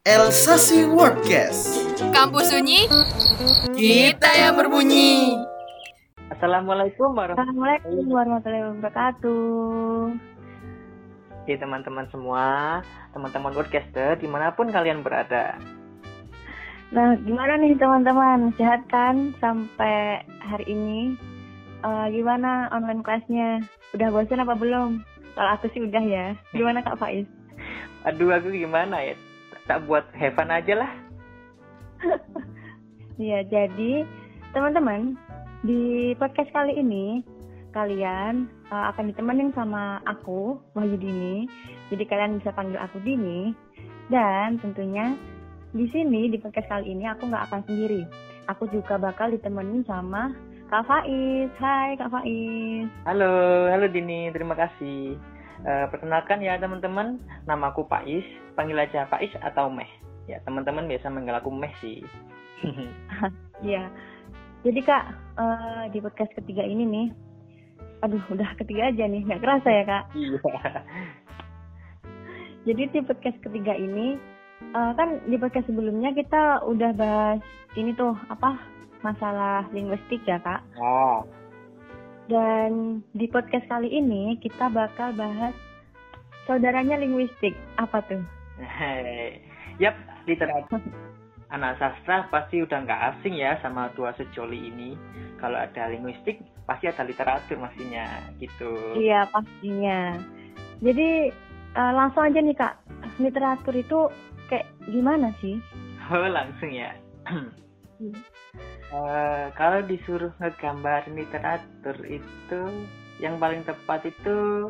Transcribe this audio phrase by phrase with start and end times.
[0.00, 1.76] Elsasi Wordcast.
[2.16, 2.88] Kampus Sunyi,
[3.76, 5.36] Kita yang berbunyi.
[6.32, 10.16] Assalamualaikum warahmatullahi wabarakatuh.
[11.44, 12.80] wabarakatuh teman-teman semua,
[13.12, 15.60] teman-teman podcaster di mana pun kalian berada.
[16.96, 18.56] Nah, gimana nih teman-teman?
[18.56, 21.12] Sehat kan sampai hari ini?
[21.84, 23.60] Eh, gimana online kelasnya?
[23.92, 25.04] Udah bosan apa belum?
[25.36, 26.32] Kalau aku sih udah ya.
[26.56, 27.28] Gimana Kak Faiz?
[28.08, 29.12] Aduh aku gimana ya?
[29.70, 30.92] Tak buat heaven aja lah.
[33.20, 34.08] Iya, jadi
[34.56, 35.12] teman-teman
[35.60, 37.20] di podcast kali ini
[37.76, 41.44] kalian eh, akan ditemenin sama aku Wahyu Dini.
[41.92, 43.52] Jadi kalian bisa panggil aku Dini.
[44.08, 45.12] Dan tentunya
[45.76, 48.08] di sini di podcast kali ini aku nggak akan sendiri.
[48.48, 50.32] Aku juga bakal ditemenin sama
[50.72, 51.52] Kak Faiz.
[51.60, 52.88] Hai Kak Faiz.
[53.04, 55.20] Halo, halo Dini, terima kasih.
[55.60, 58.24] Eh, perkenalkan ya teman-teman, namaku Pais,
[58.60, 59.88] panggil aja Pais atau Meh.
[60.28, 62.04] Ya teman-teman biasa manggil aku Meh sih.
[63.60, 63.92] Iya.
[64.64, 65.04] Jadi Kak
[65.36, 67.08] eh, di podcast ketiga ini nih,
[68.00, 70.04] aduh udah ketiga aja nih, nggak kerasa ya Kak.
[70.16, 70.40] Iya.
[72.68, 74.16] Jadi di podcast ketiga ini
[74.76, 77.40] eh, kan di podcast sebelumnya kita udah bahas
[77.76, 78.56] ini tuh apa
[79.00, 80.60] masalah linguistik ya kak.
[80.76, 81.24] Oh,
[82.28, 85.56] Dan di podcast kali ini kita bakal bahas
[86.44, 88.22] saudaranya linguistik apa tuh?
[89.82, 89.96] Yap,
[90.28, 90.80] literatur.
[91.50, 94.94] Anak sastra pasti udah nggak asing ya sama tua sejoli ini.
[95.42, 98.06] Kalau ada linguistik, pasti ada literatur maksudnya
[98.38, 98.94] gitu.
[98.94, 100.14] Iya pastinya.
[100.78, 101.32] Jadi
[101.74, 102.74] eh, langsung aja nih kak,
[103.18, 103.98] literatur itu
[104.46, 105.58] kayak gimana sih?
[106.10, 106.94] Oh, langsung ya.
[108.90, 112.60] Eh, kalau disuruh ngegambar literatur itu
[113.22, 114.66] yang paling tepat itu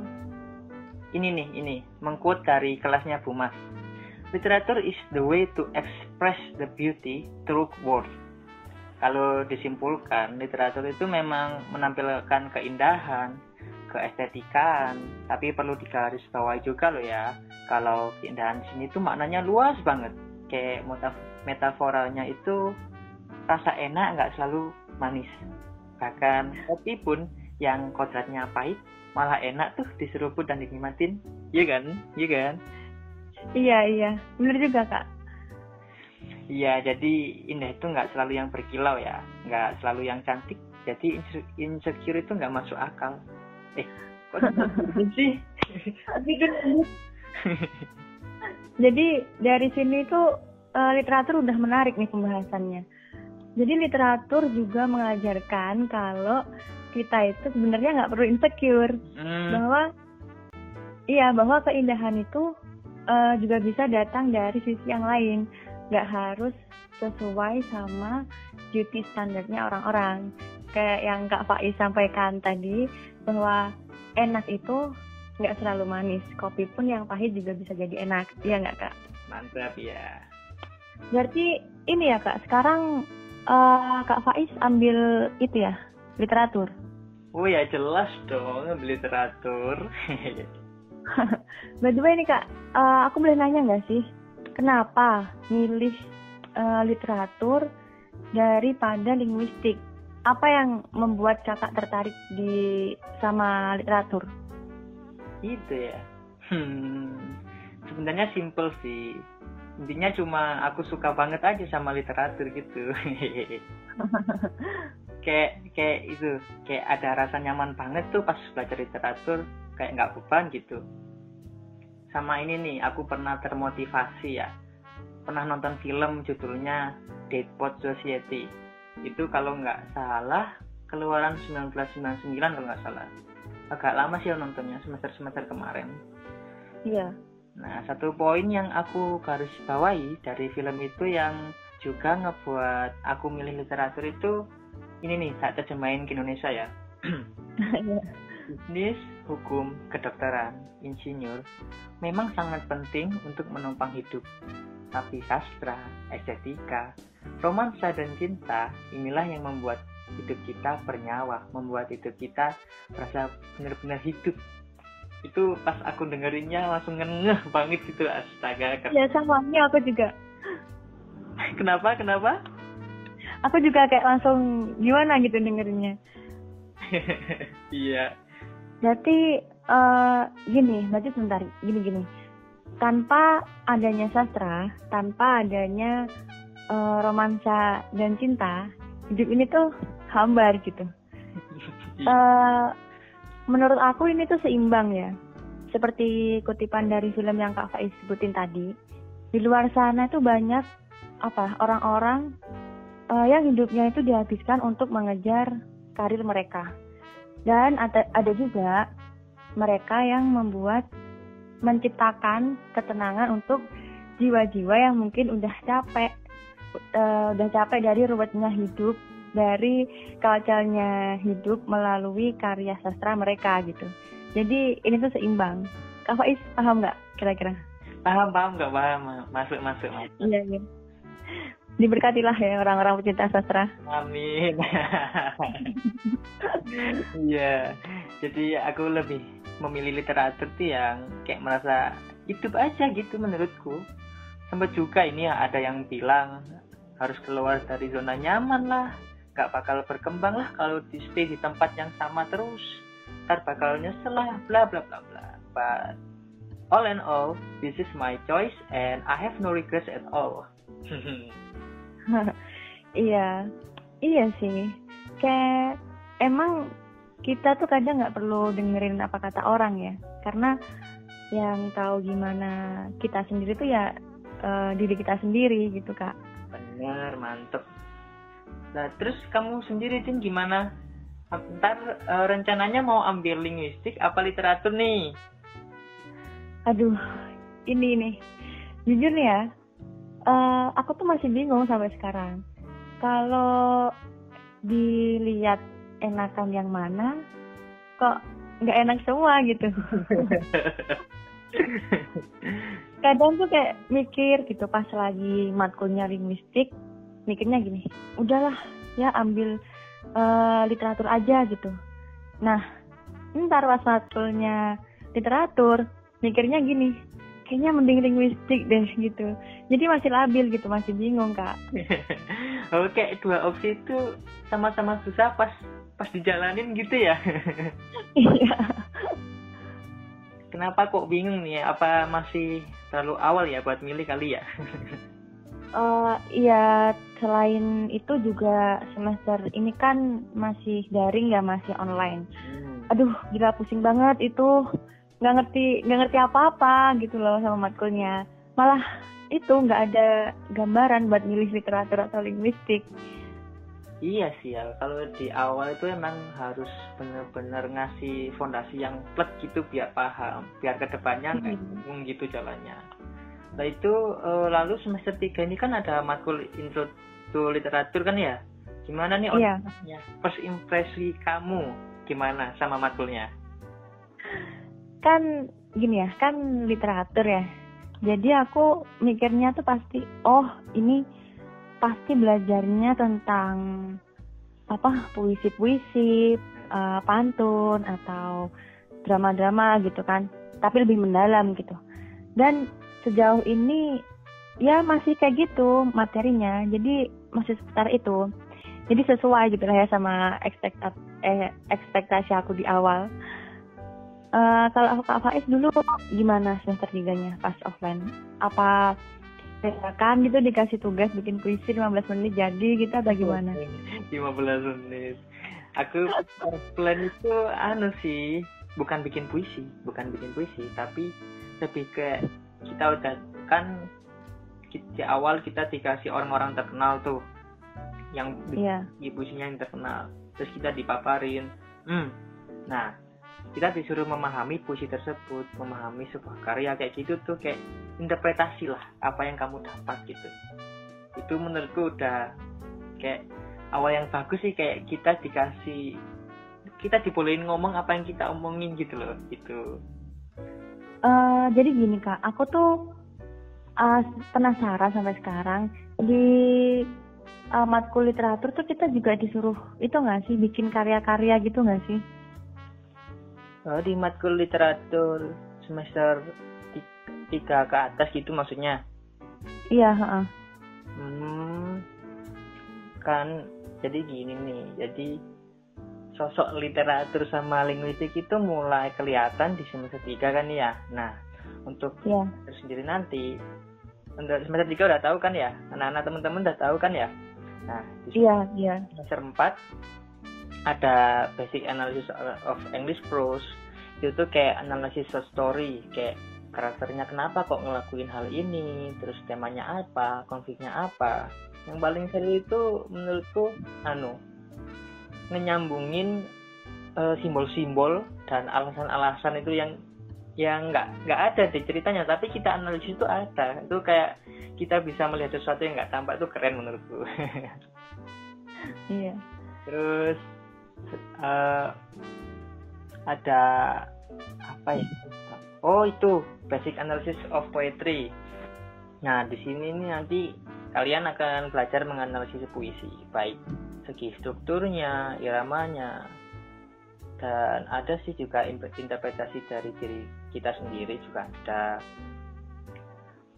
[1.11, 3.55] ini nih, ini mengquote dari kelasnya Bu Mas.
[4.31, 8.11] Literature is the way to express the beauty through words.
[9.03, 13.35] Kalau disimpulkan, literatur itu memang menampilkan keindahan,
[13.91, 17.35] keestetikaan, tapi perlu digarisbawahi juga loh ya.
[17.67, 20.15] Kalau keindahan sini tuh maknanya luas banget.
[20.47, 22.71] Kayak metaf- metaforalnya itu
[23.51, 24.71] rasa enak nggak selalu
[25.03, 25.31] manis.
[25.99, 27.27] Bahkan kopi pun
[27.59, 28.79] yang kodratnya pahit
[29.15, 31.19] malah enak tuh diseruput dan dinikmatin.
[31.51, 31.83] Iya kan?
[32.15, 32.55] Iya kan?
[33.57, 35.05] Iya iya, bener juga kak.
[36.51, 37.15] Iya, jadi
[37.47, 40.59] indah itu nggak selalu yang berkilau ya, nggak selalu yang cantik.
[40.83, 43.23] Jadi inse- insecure itu nggak masuk akal.
[43.79, 43.87] Eh,
[44.35, 45.31] kok gitu sih?
[46.19, 46.53] Kan
[48.83, 49.07] Jadi
[49.39, 50.37] dari sini tuh
[50.75, 52.83] eh, literatur udah menarik nih pembahasannya.
[53.55, 56.43] Jadi literatur juga mengajarkan kalau
[56.93, 59.83] kita itu sebenarnya nggak perlu insecure Hmm, bahwa
[61.07, 62.55] iya bahwa keindahan itu
[63.07, 65.47] eh, juga bisa datang dari sisi yang lain,
[65.91, 66.55] nggak harus
[67.01, 68.23] sesuai sama
[68.71, 70.31] beauty standarnya orang-orang.
[70.71, 72.87] Kayak yang Kak Faiz sampaikan tadi
[73.27, 73.75] bahwa
[74.15, 74.95] enak itu
[75.43, 78.95] nggak selalu manis, kopi pun yang pahit juga bisa jadi enak, iya nggak Kak?
[79.27, 80.21] mantap ya.
[81.11, 81.59] Berarti
[81.89, 83.03] ini ya Kak, sekarang
[83.49, 85.75] eh, Kak Faiz ambil itu ya
[86.21, 86.69] literatur.
[87.33, 89.89] Oh ya jelas dong literatur.
[91.83, 92.45] By the way nih kak,
[92.77, 94.05] eh, aku boleh nanya nggak sih,
[94.53, 95.97] kenapa milih
[96.55, 97.73] eh, literatur
[98.37, 99.81] daripada linguistik?
[100.29, 102.93] Apa yang membuat kakak tertarik di
[103.25, 104.29] sama literatur?
[105.41, 105.99] itu ya.
[106.53, 107.41] Hmm,
[107.89, 109.17] sebenarnya simple sih.
[109.81, 112.93] Intinya cuma aku suka banget aja sama literatur gitu.
[115.21, 119.39] kayak kayak itu kayak ada rasa nyaman banget tuh pas belajar literatur
[119.77, 120.79] kayak nggak beban gitu.
[122.11, 124.51] Sama ini nih aku pernah termotivasi ya.
[125.23, 126.99] Pernah nonton film judulnya
[127.31, 128.51] Deadpot Society.
[129.07, 130.59] Itu kalau nggak salah
[130.91, 133.07] keluaran 1999 kalau nggak salah.
[133.71, 135.87] Agak lama sih nontonnya semester semester kemarin.
[136.83, 137.15] Iya.
[137.61, 143.65] Nah, satu poin yang aku garis bawahi dari film itu yang juga ngebuat aku milih
[143.65, 144.33] literatur itu
[145.01, 146.67] ini nih, saat terjemahin ke Indonesia ya.
[148.51, 148.99] Bisnis,
[149.31, 151.47] hukum, kedokteran, insinyur
[152.03, 154.25] memang sangat penting untuk menopang hidup.
[154.91, 155.79] Tapi sastra,
[156.11, 156.91] estetika,
[157.45, 159.79] romansa dan cinta inilah yang membuat
[160.19, 162.59] hidup kita bernyawa, membuat hidup kita
[162.91, 164.35] merasa benar-benar hidup
[165.21, 170.11] itu pas aku dengerinnya langsung ngengeh banget gitu astaga Ya sama, ini aku juga.
[171.61, 172.41] kenapa kenapa
[173.49, 175.97] Aku juga kayak langsung gimana gitu dengerinnya.
[177.73, 178.13] iya
[178.81, 182.03] Berarti eh gini, berarti sebentar, gini gini.
[182.81, 186.09] tanpa adanya sastra, tanpa adanya
[186.73, 188.73] uh, romansa dan cinta,
[189.13, 189.69] hidup ini tuh
[190.09, 190.89] hambar gitu.
[192.01, 192.73] Uh,
[193.53, 195.13] menurut aku ini tuh seimbang ya.
[195.77, 198.73] Seperti kutipan dari film yang Kak Faiz sebutin tadi,
[199.29, 200.65] di luar sana tuh banyak
[201.21, 202.33] apa orang-orang
[203.11, 205.51] uh, yang hidupnya itu dihabiskan untuk mengejar
[205.99, 206.71] karir mereka.
[207.43, 208.87] Dan ada, ada juga
[209.59, 210.87] mereka yang membuat
[211.61, 213.61] menciptakan ketenangan untuk
[214.23, 216.13] jiwa-jiwa yang mungkin udah capek
[216.97, 218.97] uh, udah capek dari ruwetnya hidup
[219.37, 219.85] dari
[220.19, 223.85] kacalnya hidup melalui karya sastra mereka gitu.
[224.33, 225.67] Jadi ini tuh seimbang.
[226.07, 227.53] Kak Faiz paham nggak kira-kira?
[228.07, 229.01] Paham paham nggak paham.
[229.35, 230.17] Masuk masuk masuk.
[230.23, 230.61] Iya iya
[231.81, 233.65] diberkatilah ya orang-orang pecinta sastra.
[233.89, 234.61] Amin.
[237.19, 237.75] Iya.
[238.23, 239.19] Jadi aku lebih
[239.59, 241.99] memilih literatur tuh yang kayak merasa
[242.31, 243.83] hidup aja gitu menurutku.
[244.53, 246.47] Sempat juga ini ya ada yang bilang
[247.03, 248.95] harus keluar dari zona nyaman lah.
[249.35, 252.63] Gak bakal berkembang lah kalau di stay di tempat yang sama terus.
[253.27, 255.27] Ntar bakal nyesel lah bla bla bla bla.
[255.51, 255.99] But
[256.71, 260.47] all in all this is my choice and I have no regrets at all
[263.07, 263.47] iya.
[264.01, 264.73] Iya sih.
[265.21, 265.77] Kayak
[266.25, 266.73] emang
[267.21, 269.95] kita tuh kadang nggak perlu dengerin apa kata orang ya.
[270.25, 270.57] Karena
[271.31, 272.51] yang tahu gimana
[272.99, 273.95] kita sendiri tuh ya
[274.43, 276.17] uh, diri kita sendiri gitu kak.
[276.51, 277.63] Benar mantep.
[278.73, 280.73] Nah terus kamu sendiri Cin gimana?
[281.31, 281.79] Ntar
[282.11, 285.15] uh, rencananya mau ambil linguistik apa literatur nih?
[286.67, 286.97] Aduh
[287.69, 288.15] ini nih.
[288.89, 289.41] Jujur nih ya
[290.27, 292.45] uh, aku tuh masih bingung sampai sekarang.
[293.01, 293.93] Kalau
[294.61, 295.61] dilihat
[296.05, 297.17] enakan yang mana
[297.97, 298.21] kok
[298.61, 299.69] nggak enak semua gitu.
[303.05, 306.69] Kadang tuh kayak mikir gitu pas lagi matkulnya linguistik
[307.25, 307.85] mikirnya gini
[308.21, 308.53] udahlah
[309.01, 309.57] ya ambil
[310.13, 311.73] uh, literatur aja gitu.
[312.45, 312.61] Nah
[313.33, 314.77] ntar pas matkulnya
[315.17, 315.89] literatur
[316.21, 316.93] mikirnya gini
[317.51, 319.35] kayaknya mending linguistik deh gitu.
[319.67, 321.59] Jadi masih labil gitu masih bingung kak.
[322.87, 324.15] Oke dua opsi itu
[324.47, 325.51] sama-sama susah pas
[325.99, 327.19] pas dijalanin gitu ya.
[328.11, 328.59] Iya.
[330.51, 332.59] Kenapa kok bingung nih apa masih
[332.91, 334.43] terlalu awal ya buat milih kali ya?
[335.71, 336.91] Uh, iya
[337.23, 342.27] selain itu juga semester ini kan masih daring ya masih online.
[342.35, 342.83] Hmm.
[342.91, 344.67] aduh gila pusing banget itu
[345.21, 348.25] nggak ngerti nggak ngerti apa-apa gitu loh sama matkulnya
[348.57, 348.81] malah
[349.29, 352.83] itu nggak ada gambaran buat milih literatur atau linguistik
[354.01, 359.61] Iya sih ya, kalau di awal itu emang harus benar-benar ngasih fondasi yang plek gitu
[359.69, 361.85] biar paham, biar ke depannya nggak hmm.
[361.85, 362.81] bingung gitu jalannya.
[363.61, 363.93] Nah itu
[364.25, 366.89] uh, lalu semester 3 ini kan ada matkul intro
[367.37, 368.41] to literatur kan ya?
[368.89, 369.61] Gimana nih iya.
[370.25, 371.69] First impresi kamu
[372.09, 373.29] gimana sama matkulnya?
[375.01, 377.45] Kan gini ya, kan literatur ya.
[378.01, 381.05] Jadi aku mikirnya tuh pasti, oh ini
[381.81, 383.57] pasti belajarnya tentang
[384.69, 386.37] apa puisi-puisi,
[386.73, 388.49] uh, pantun atau
[389.05, 390.29] drama-drama gitu kan,
[390.65, 391.77] tapi lebih mendalam gitu.
[392.37, 392.69] Dan
[393.05, 394.01] sejauh ini
[394.61, 398.29] ya masih kayak gitu materinya, jadi masih sekitar itu.
[398.91, 403.07] Jadi sesuai gitu lah ya sama eh, ekspektasi aku di awal.
[404.31, 405.75] Uh, kalau aku Kak Faiz dulu
[406.15, 407.99] gimana semester tiganya pas offline?
[408.39, 408.95] Apa
[410.01, 413.53] kan gitu dikasih tugas bikin puisi 15 menit jadi gitu atau gimana?
[414.09, 414.11] 15
[414.87, 415.19] menit.
[415.79, 416.07] Aku
[416.79, 418.43] plan itu anu sih,
[418.79, 421.11] bukan bikin puisi, bukan bikin puisi, tapi
[421.61, 422.25] lebih ke
[422.65, 423.15] kita udah
[423.51, 423.77] kan
[424.71, 427.21] di awal kita dikasih orang-orang terkenal tuh
[428.15, 428.83] yang yeah.
[429.15, 431.51] puisinya yang terkenal terus kita dipaparin
[431.87, 432.11] hmm
[432.71, 432.95] nah
[433.51, 437.59] kita disuruh memahami puisi tersebut, memahami sebuah karya kayak gitu tuh kayak
[437.99, 440.29] interpretasi lah apa yang kamu dapat gitu.
[441.19, 442.31] Itu menurutku udah
[443.03, 443.27] kayak
[443.75, 445.99] awal yang bagus sih kayak kita dikasih
[446.81, 449.83] kita dibolehin ngomong apa yang kita omongin gitu loh itu.
[451.01, 452.71] Uh, jadi gini kak, aku tuh
[453.77, 455.63] uh, penasaran sampai sekarang
[456.01, 456.25] di
[457.53, 462.01] uh, matkul literatur tuh kita juga disuruh itu nggak sih bikin karya-karya gitu nggak sih?
[463.67, 465.33] Oh, di matkul literatur
[465.67, 466.25] semester
[467.31, 468.83] tiga ke atas gitu maksudnya
[469.71, 470.27] iya uh.
[470.99, 471.71] hmm,
[473.01, 473.47] kan
[473.81, 475.09] jadi gini nih jadi
[476.19, 481.15] sosok literatur sama linguistik itu mulai kelihatan di semester tiga kan ya nah
[481.65, 482.25] untuk Iya.
[482.61, 483.39] sendiri nanti
[484.19, 487.09] untuk semester 3 udah tahu kan ya anak-anak teman-teman udah tahu kan ya
[487.65, 488.75] nah di Iya, iya.
[488.93, 489.55] semester 4
[490.69, 492.09] ada basic analysis
[492.45, 493.45] of English prose
[494.01, 496.17] itu kayak analisis story kayak
[496.51, 501.31] karakternya kenapa kok ngelakuin hal ini terus temanya apa konfliknya apa.
[501.69, 503.45] Yang paling seru itu menurutku
[503.85, 504.17] anu
[505.31, 506.27] menyambungin
[506.97, 509.71] eh, simbol-simbol dan alasan-alasan itu yang
[510.41, 513.61] yang nggak nggak ada di ceritanya tapi kita analisis itu ada.
[513.63, 514.19] Itu kayak
[514.57, 517.05] kita bisa melihat sesuatu yang nggak tampak itu keren menurutku.
[518.91, 519.17] Iya.
[519.65, 520.19] terus
[521.21, 521.69] eh,
[523.07, 523.43] ada
[524.41, 524.87] apa ya?
[525.61, 528.09] Oh itu basic analysis of poetry.
[529.05, 530.21] Nah di sini nih nanti
[530.73, 532.89] kalian akan belajar menganalisis puisi.
[533.13, 533.37] Baik
[533.89, 536.07] segi strukturnya iramanya
[537.21, 540.01] dan ada sih juga interpretasi dari diri
[540.33, 541.65] kita sendiri juga ada.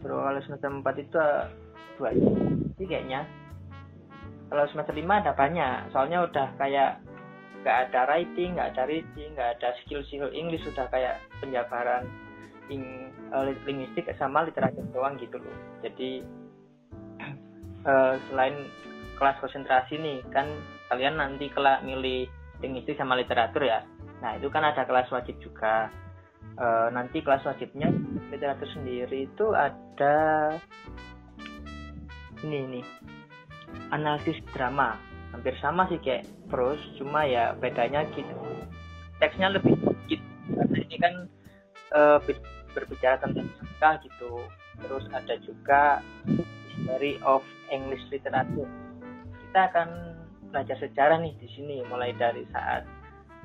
[0.03, 1.45] Kalau semester 4 itu eh,
[1.99, 2.11] dua.
[2.79, 3.27] Sih kayaknya.
[4.51, 7.03] Kalau semester 5 ada banyak soalnya udah kayak
[7.63, 12.11] nggak ada writing nggak ada reading nggak ada skill skill English sudah kayak penjabaran
[12.67, 15.57] ling, eh, linguistik sama literatur doang gitu loh.
[15.87, 16.27] Jadi
[17.91, 18.57] eh, selain
[19.15, 20.51] kelas konsentrasi nih kan
[20.91, 22.27] kalian nanti kelak milih
[22.59, 23.87] linguistik sama literatur ya.
[24.19, 25.87] Nah itu kan ada kelas wajib juga.
[26.59, 27.89] Eh, nanti kelas wajibnya
[28.29, 30.19] literatur sendiri itu ada
[32.43, 32.87] ini nih
[33.95, 34.99] analisis drama
[35.33, 38.37] hampir sama sih kayak prose cuma ya bedanya gitu.
[39.19, 40.21] Teksnya lebih sedikit.
[40.53, 41.15] Karena ini kan
[42.23, 42.47] ber-
[42.77, 44.45] berbicara tentang sangka gitu.
[44.85, 45.83] Terus ada juga
[46.69, 47.41] history of
[47.73, 48.69] English literature.
[49.49, 49.89] Kita akan
[50.53, 52.85] belajar sejarah nih di sini mulai dari saat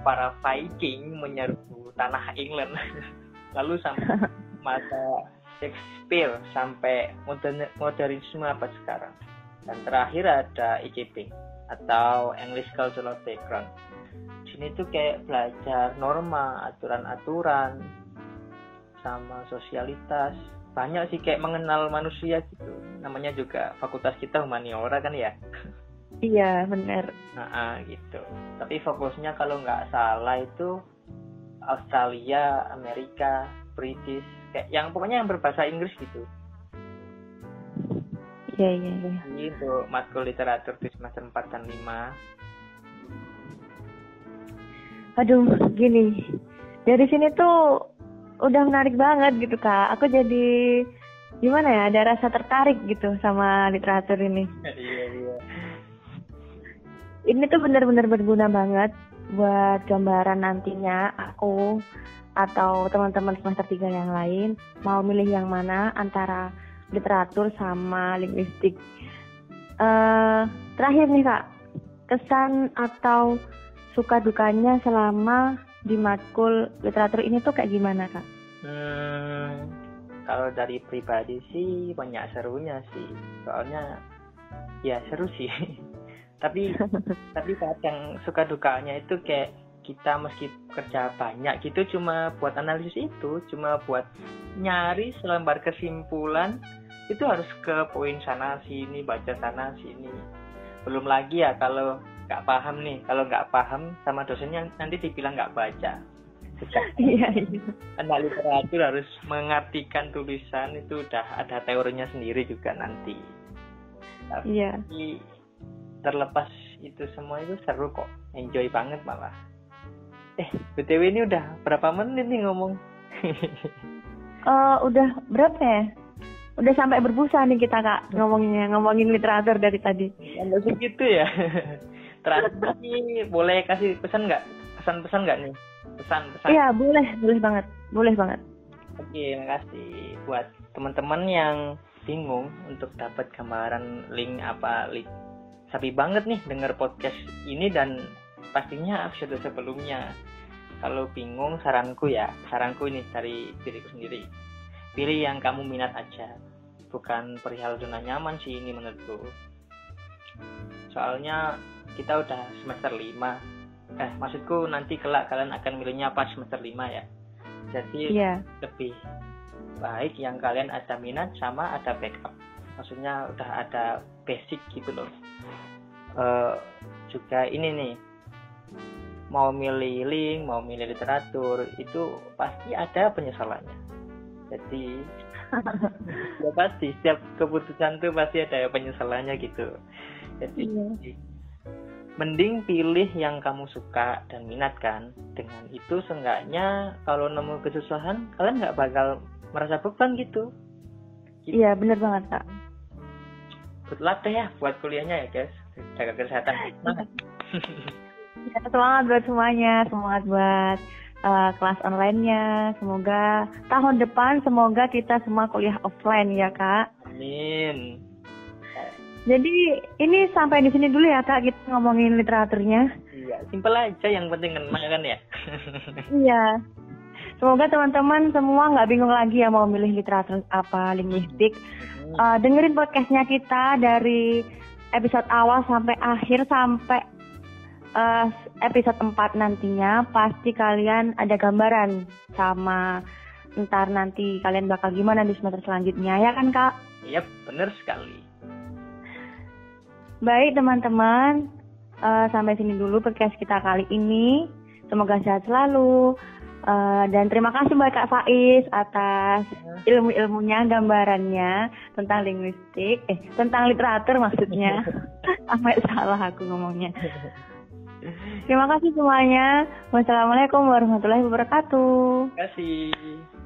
[0.03, 2.75] para Viking menyerbu tanah England.
[3.57, 4.27] Lalu sampai
[4.67, 9.09] masa Shakespeare sampai modern modernisme apa sekarang
[9.65, 11.31] dan terakhir ada ICP
[11.67, 13.67] atau English Cultural Background
[14.43, 17.83] di sini tuh kayak belajar norma aturan-aturan
[19.03, 20.35] sama sosialitas
[20.77, 22.71] banyak sih kayak mengenal manusia gitu
[23.01, 25.33] namanya juga fakultas kita humaniora kan ya
[26.17, 27.13] Iya, benar.
[27.37, 28.17] Nah, ah, gitu.
[28.57, 30.81] Tapi fokusnya kalau nggak salah itu
[31.61, 33.45] Australia, Amerika,
[33.77, 36.25] British, kayak yang pokoknya yang berbahasa Inggris gitu.
[38.57, 39.21] Iya, iya, iya.
[39.53, 42.09] Untuk matkul literatur di semester 4 dan 5.
[45.21, 45.45] Aduh,
[45.77, 46.25] gini.
[46.85, 47.85] Dari sini tuh
[48.41, 49.93] udah menarik banget gitu, Kak.
[49.97, 50.81] Aku jadi
[51.37, 54.49] gimana ya, ada rasa tertarik gitu sama literatur ini.
[54.73, 55.35] iya, iya.
[57.29, 58.89] Ini tuh benar-benar berguna banget
[59.37, 61.83] buat gambaran nantinya aku
[62.37, 64.49] atau teman-teman semester 3 yang lain
[64.85, 66.53] mau milih yang mana antara
[66.91, 68.75] literatur sama linguistik.
[69.77, 70.41] Eh,
[70.79, 71.43] terakhir nih Kak,
[72.09, 73.37] kesan atau
[73.93, 78.25] suka dukanya selama di matkul literatur ini tuh kayak gimana Kak?
[78.65, 79.69] Hmm,
[80.25, 83.07] kalau dari pribadi sih banyak serunya sih.
[83.45, 84.01] Soalnya
[84.81, 85.49] ya seru sih.
[86.43, 86.73] tapi
[87.37, 89.53] tapi kadang suka dukanya itu kayak
[89.87, 94.03] kita meski kerja banyak gitu cuma buat analisis itu cuma buat
[94.59, 96.59] nyari selembar kesimpulan
[97.07, 100.11] itu harus ke poin sana sini baca sana sini.
[100.83, 105.55] Belum lagi ya kalau nggak paham nih kalau nggak paham sama dosennya nanti dibilang nggak
[105.55, 105.93] baca.
[106.97, 107.61] Iya, iya.
[108.01, 113.13] anak literatur harus mengartikan tulisan itu udah ada teorinya sendiri juga nanti.
[114.41, 114.81] Iya.
[114.81, 115.21] tapi
[116.01, 116.49] terlepas
[116.81, 118.09] itu semua itu seru kok.
[118.33, 119.31] Enjoy banget malah
[120.37, 122.73] eh btw ini udah berapa menit nih ngomong
[124.47, 125.91] Eh, udah berapa ya?
[126.55, 130.07] Udah sampai berbusa nih kita kak ngomonginnya ngomongin literatur dari tadi.
[130.39, 131.27] Anda segitu ya
[132.23, 134.43] terakhir nih boleh kasih pesan nggak
[134.81, 135.53] pesan-pesan nggak nih
[136.01, 138.39] pesan-pesan Iya boleh, boleh banget, boleh banget.
[138.97, 141.57] Oke, makasih buat teman-teman yang
[142.07, 145.05] bingung untuk dapat gambaran link apa link.
[145.69, 147.99] Sapi banget nih denger podcast ini dan
[148.57, 150.17] pastinya episode sebelumnya.
[150.81, 154.25] Kalau bingung saranku ya, saranku ini dari diriku sendiri.
[154.97, 156.33] Pilih yang kamu minat aja.
[156.89, 159.29] Bukan perihal zona nyaman sih ini menurutku.
[160.89, 161.61] Soalnya
[161.93, 163.37] kita udah semester 5.
[164.01, 167.05] Eh, maksudku nanti kelak kalian akan milihnya pas semester 5 ya.
[167.73, 168.93] Jadi Iya, lebih
[169.77, 172.33] baik yang kalian ada minat sama ada backup
[172.77, 175.09] maksudnya udah ada basic gitu loh
[176.17, 176.53] Eh,
[177.13, 177.93] juga ini nih
[179.27, 183.75] mau milih link mau milih literatur itu pasti ada penyesalannya.
[184.47, 185.03] Jadi
[186.43, 189.67] ya pasti setiap keputusan tuh pasti ada penyesalannya gitu.
[190.39, 191.15] Jadi Iya.
[192.17, 195.11] mending pilih yang kamu suka dan minat kan.
[195.35, 199.19] Dengan itu seenggaknya kalau nemu kesusahan kalian nggak bakal
[199.51, 200.51] merasa beban gitu.
[201.47, 202.45] Iya, bener banget, Kak.
[203.87, 205.53] good luck deh ya buat kuliahnya ya guys.
[205.95, 206.55] Jaga kesehatan
[208.47, 208.63] Semangat.
[208.63, 210.77] Ya, semangat buat semuanya, semangat buat
[211.23, 212.45] uh, kelas online-nya.
[212.79, 213.23] Semoga
[213.67, 216.95] tahun depan semoga kita semua kuliah offline ya, Kak.
[217.11, 217.99] amin
[219.27, 219.55] Jadi
[219.99, 222.95] ini sampai di sini dulu ya, Kak, kita ngomongin literaturnya.
[223.11, 225.17] iya simpel aja yang penting kena kan ya
[226.23, 226.43] Iya.
[227.37, 231.53] Semoga teman-teman semua nggak bingung lagi ya mau milih literatur apa linguistik.
[232.17, 234.41] Uh, dengerin podcastnya kita dari
[234.95, 237.03] episode awal sampai akhir sampai
[237.93, 238.27] uh,
[238.65, 243.05] episode 4 nantinya pasti kalian ada gambaran sama
[243.57, 246.73] ntar nanti kalian bakal gimana di semester selanjutnya ya kan kak?
[247.09, 248.21] Yap, bener sekali.
[250.21, 251.45] Baik teman-teman,
[252.01, 254.49] eh, sampai sini dulu podcast kita kali ini.
[254.89, 256.17] Semoga sehat selalu.
[256.67, 259.47] Eh, dan terima kasih buat Kak Faiz atas
[259.87, 264.83] ilmu-ilmunya, gambarannya tentang linguistik, eh tentang literatur maksudnya.
[265.47, 266.91] Sampai salah aku ngomongnya.
[268.47, 269.65] Terima kasih semuanya.
[269.91, 272.31] Wassalamualaikum warahmatullahi wabarakatuh.
[272.33, 273.36] Terima kasih.